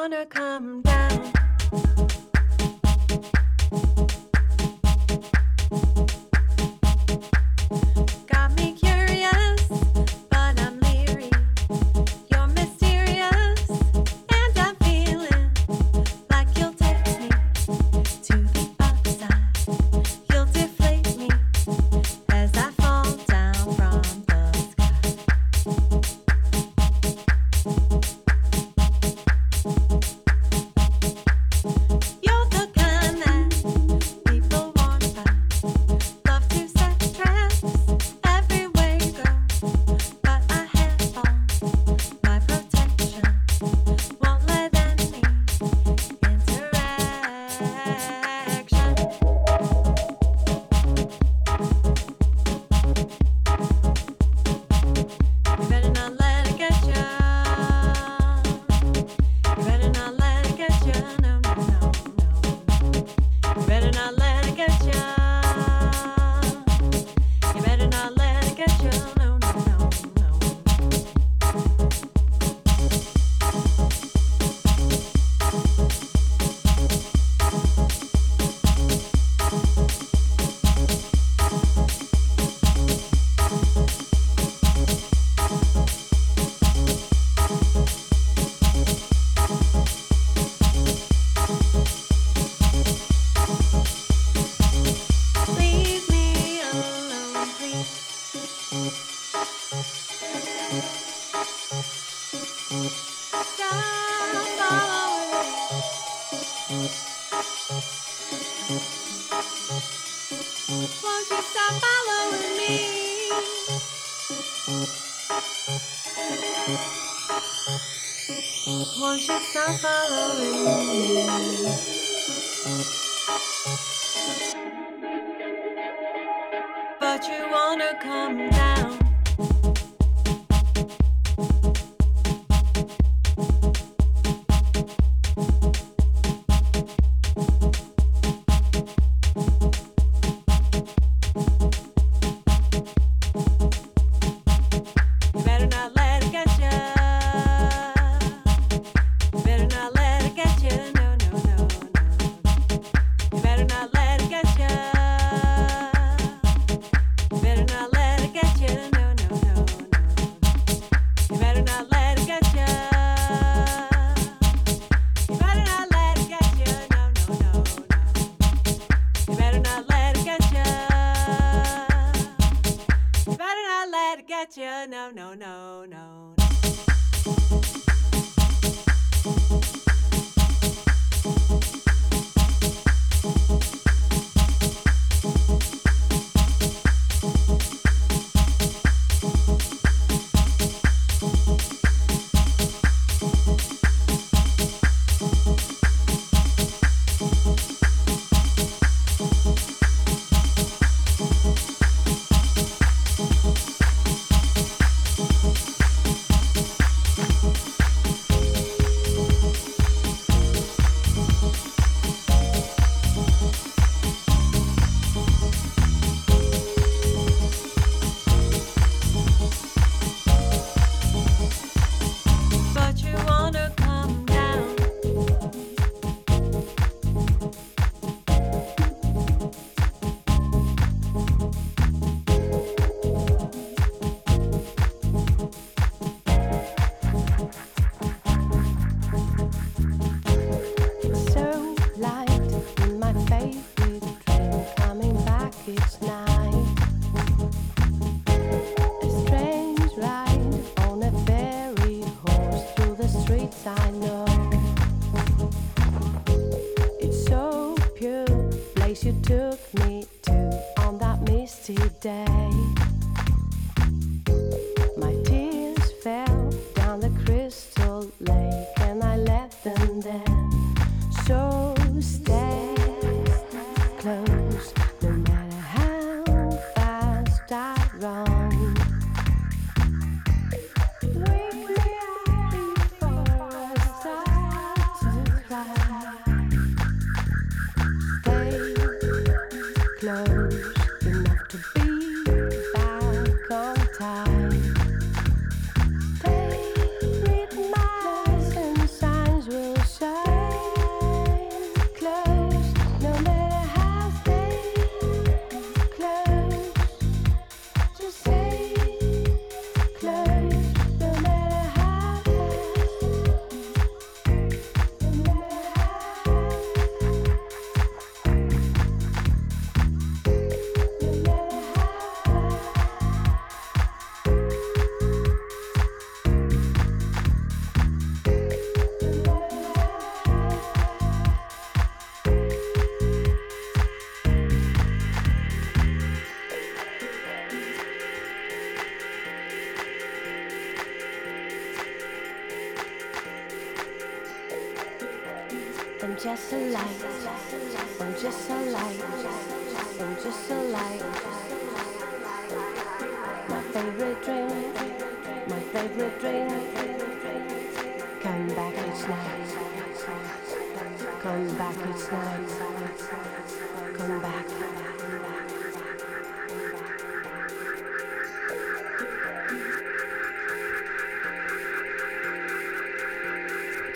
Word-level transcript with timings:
wanna 0.00 0.24
come 0.24 0.80
down. 0.80 2.19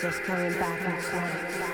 Just 0.04 0.22
coming 0.24 0.52
back 0.52 0.80
each 0.82 1.12
night. 1.14 1.73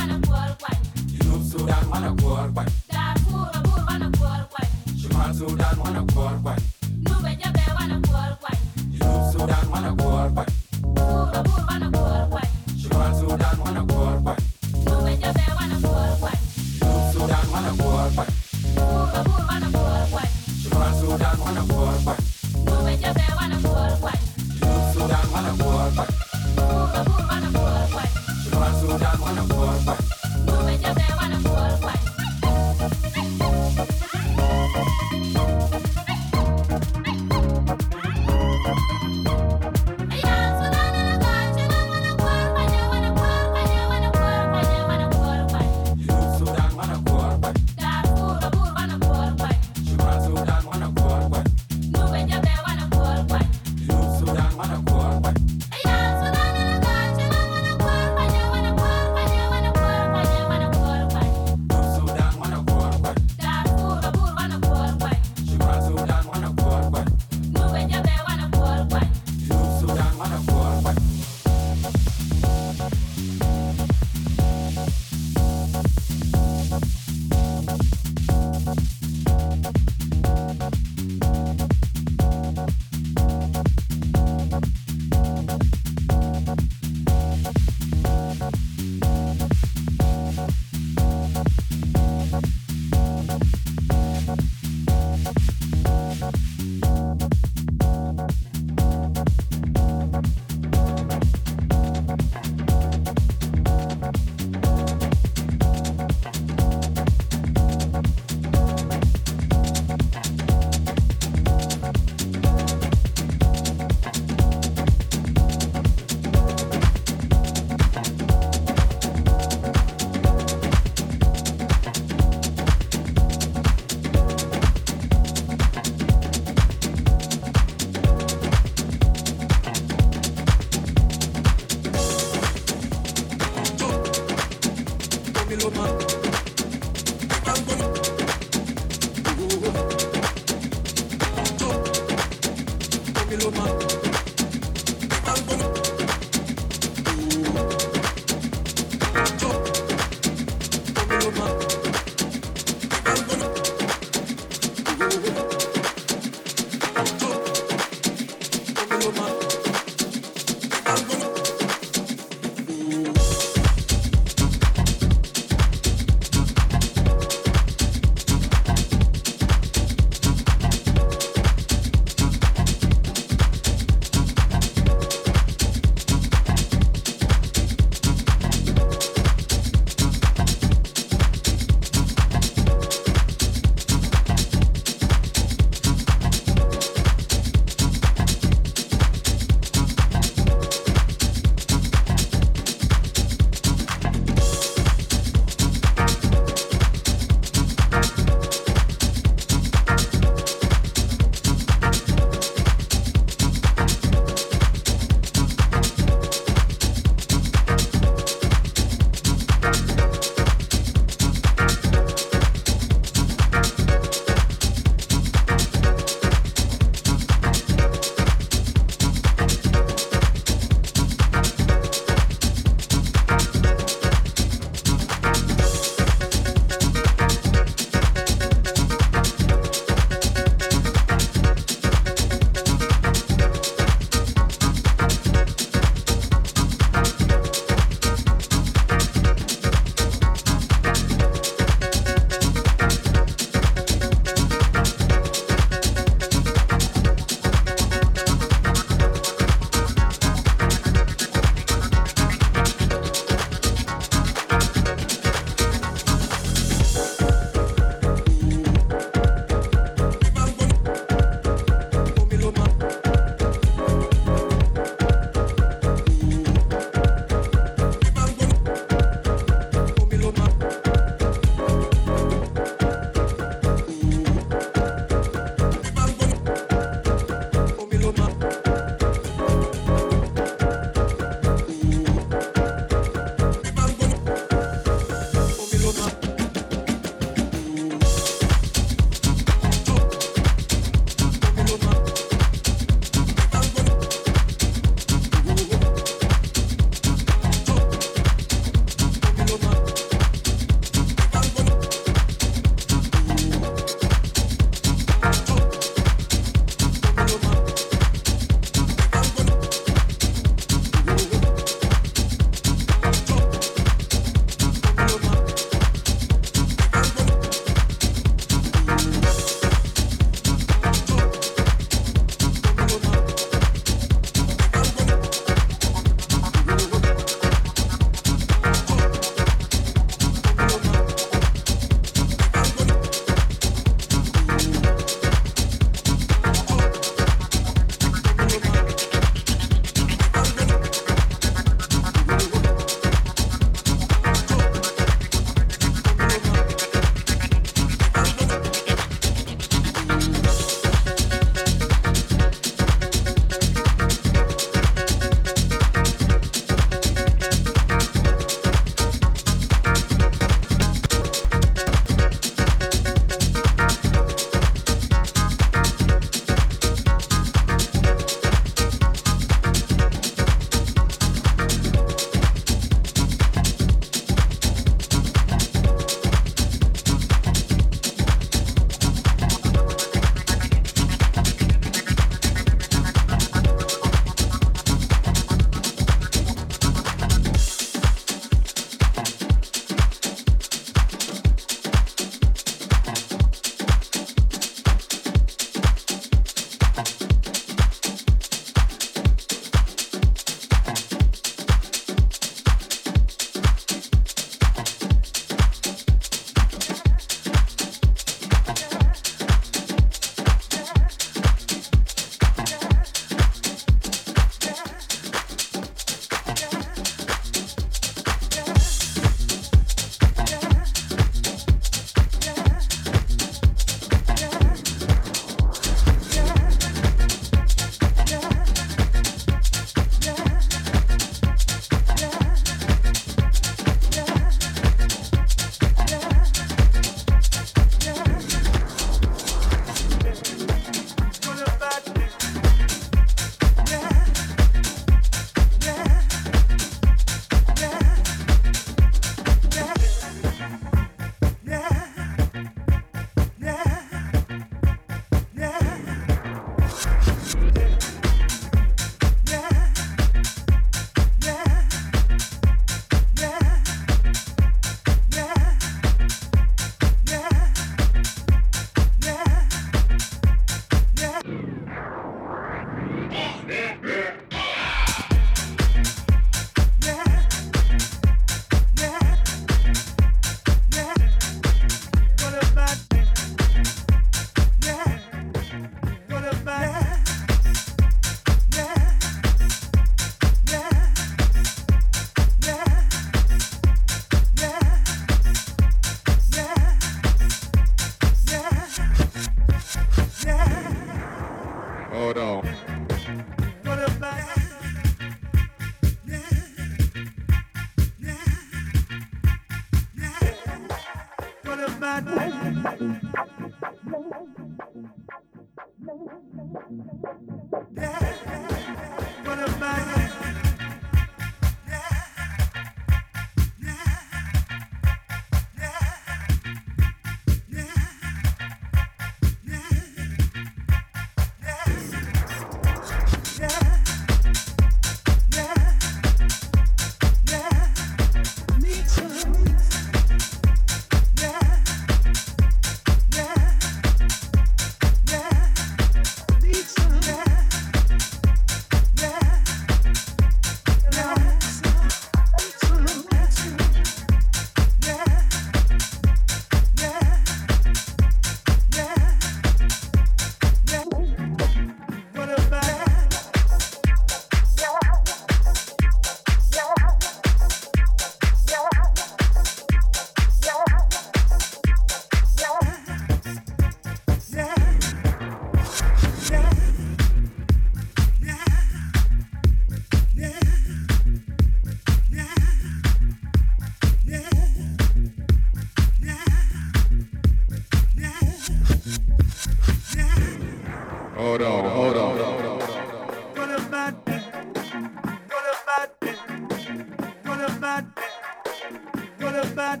What 598.80 599.54
about? 599.66 600.00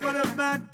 What 0.00 0.16
about 0.16 0.66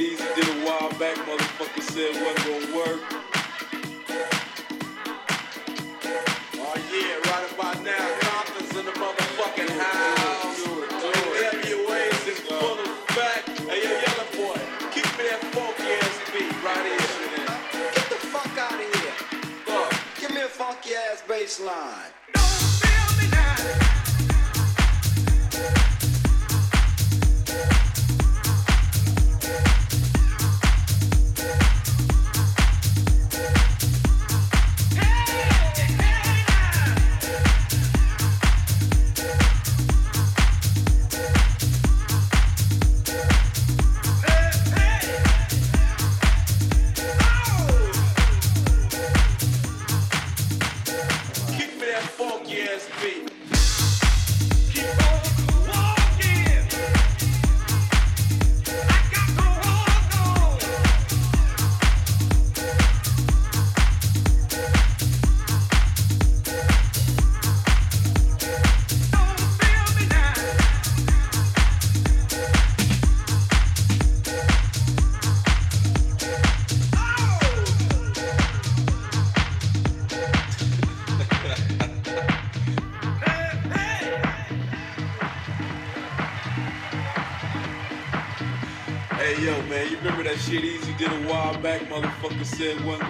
Eazy 0.00 0.34
did 0.34 0.48
a 0.48 0.64
while 0.64 0.88
back? 0.98 1.14
Motherfucker 1.28 1.82
said 1.82 2.16
wasn't 2.24 2.46
gonna 2.48 2.74
work. 2.74 3.00
Oh 6.56 6.76
yeah, 6.88 7.20
right 7.28 7.52
about 7.52 7.84
now, 7.84 8.00
Compton's 8.24 8.76
in 8.78 8.86
the 8.86 8.92
motherfucking 8.92 9.68
house. 9.76 10.64
N.W.A's 11.52 12.28
in 12.28 12.38
full 12.48 12.80
effect. 12.80 13.48
Hey 13.68 13.84
yo, 13.84 13.92
Yella 13.92 14.24
boy, 14.40 14.58
keep 14.90 15.04
me 15.18 15.24
that 15.28 15.44
funky 15.52 15.92
ass 16.00 16.16
beat 16.32 16.48
right 16.64 16.86
here. 16.88 17.92
Get 17.92 18.08
the 18.08 18.20
fuck 18.32 18.56
out 18.56 18.72
of 18.72 18.80
here. 18.80 19.12
Fuck. 19.66 19.92
Give 20.18 20.30
me 20.30 20.40
a 20.40 20.48
funky 20.48 20.94
ass 20.94 21.22
bass 21.28 21.60
line. 21.60 22.19
Said 92.44 92.84
wasn't 92.86 93.09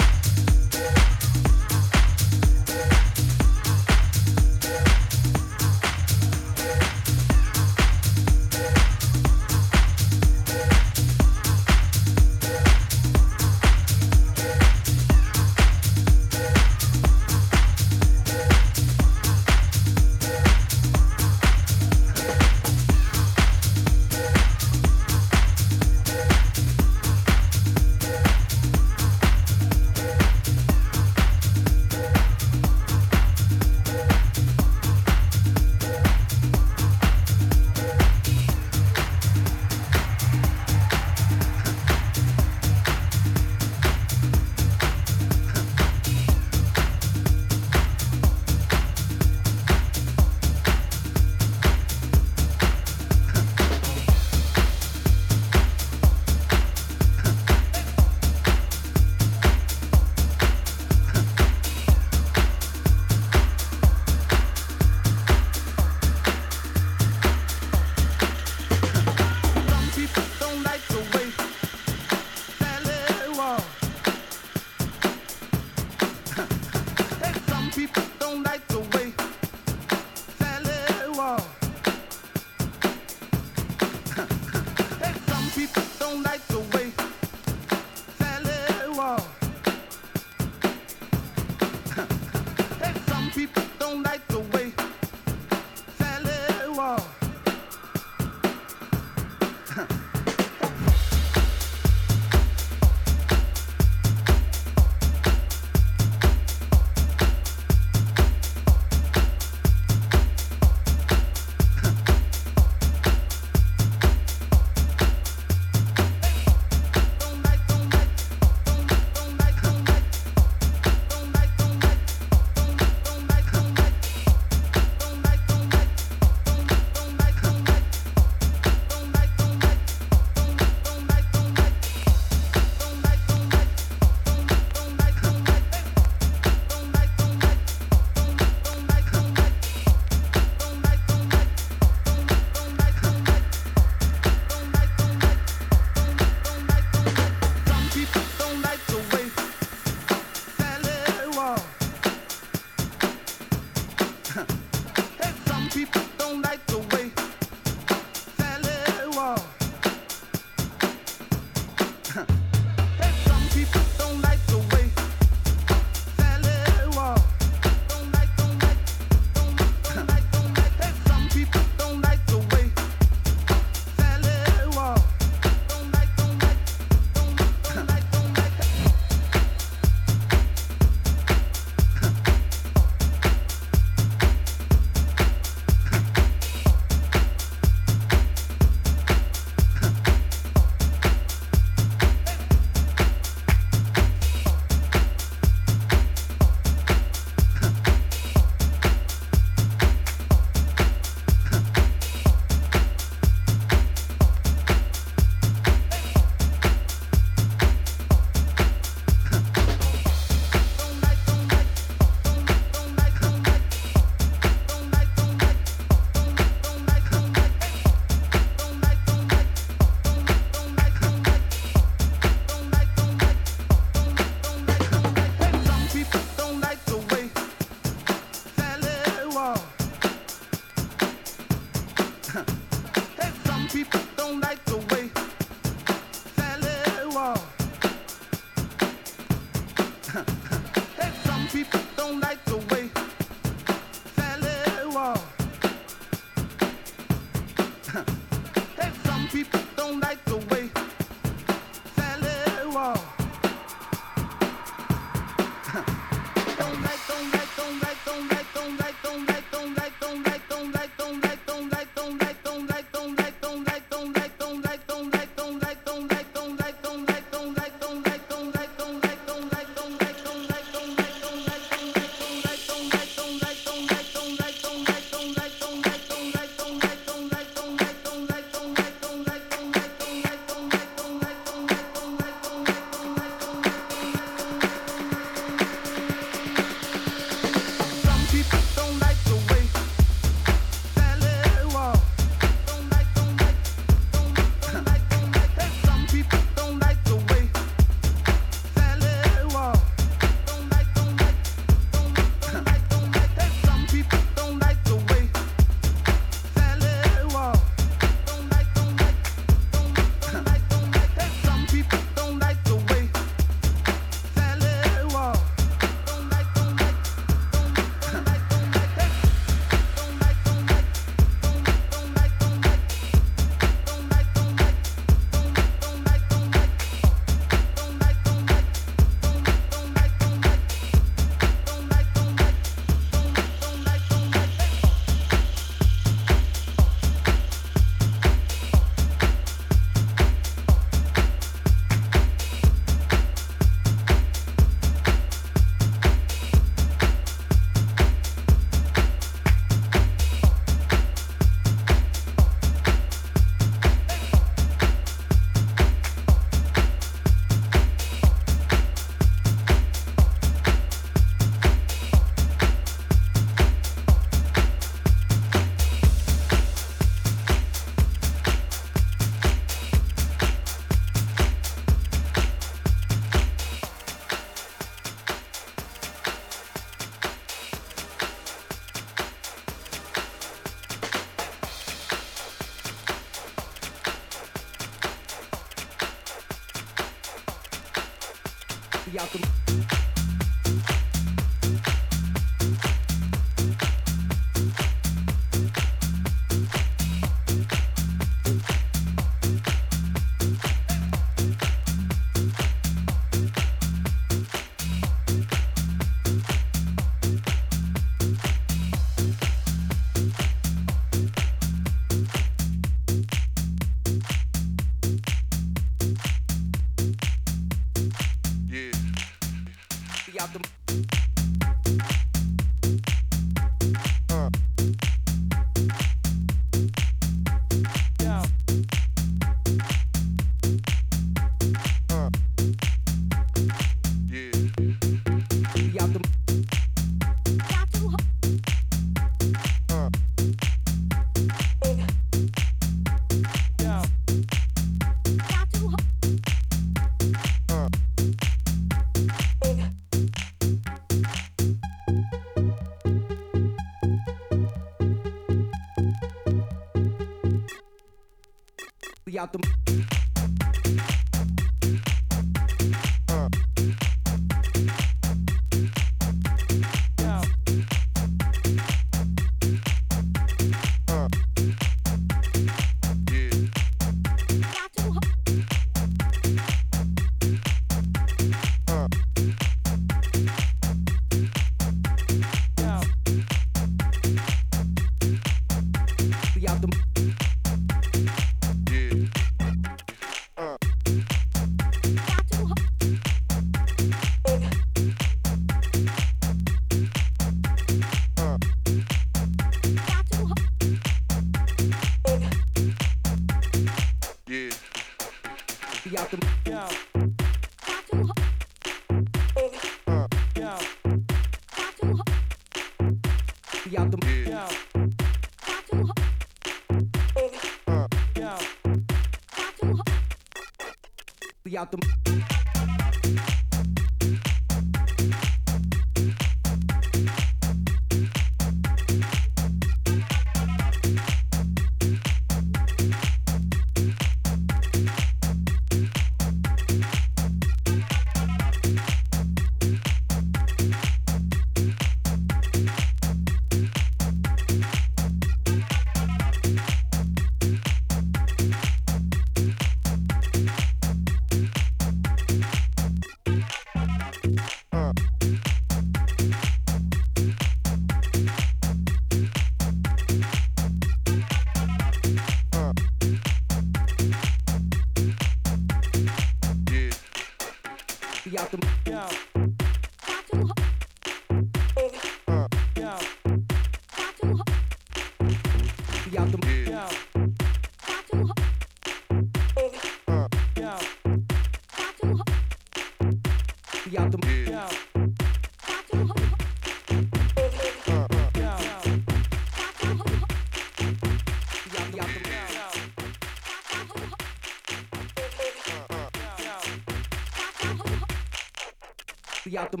attım. 599.82 600.00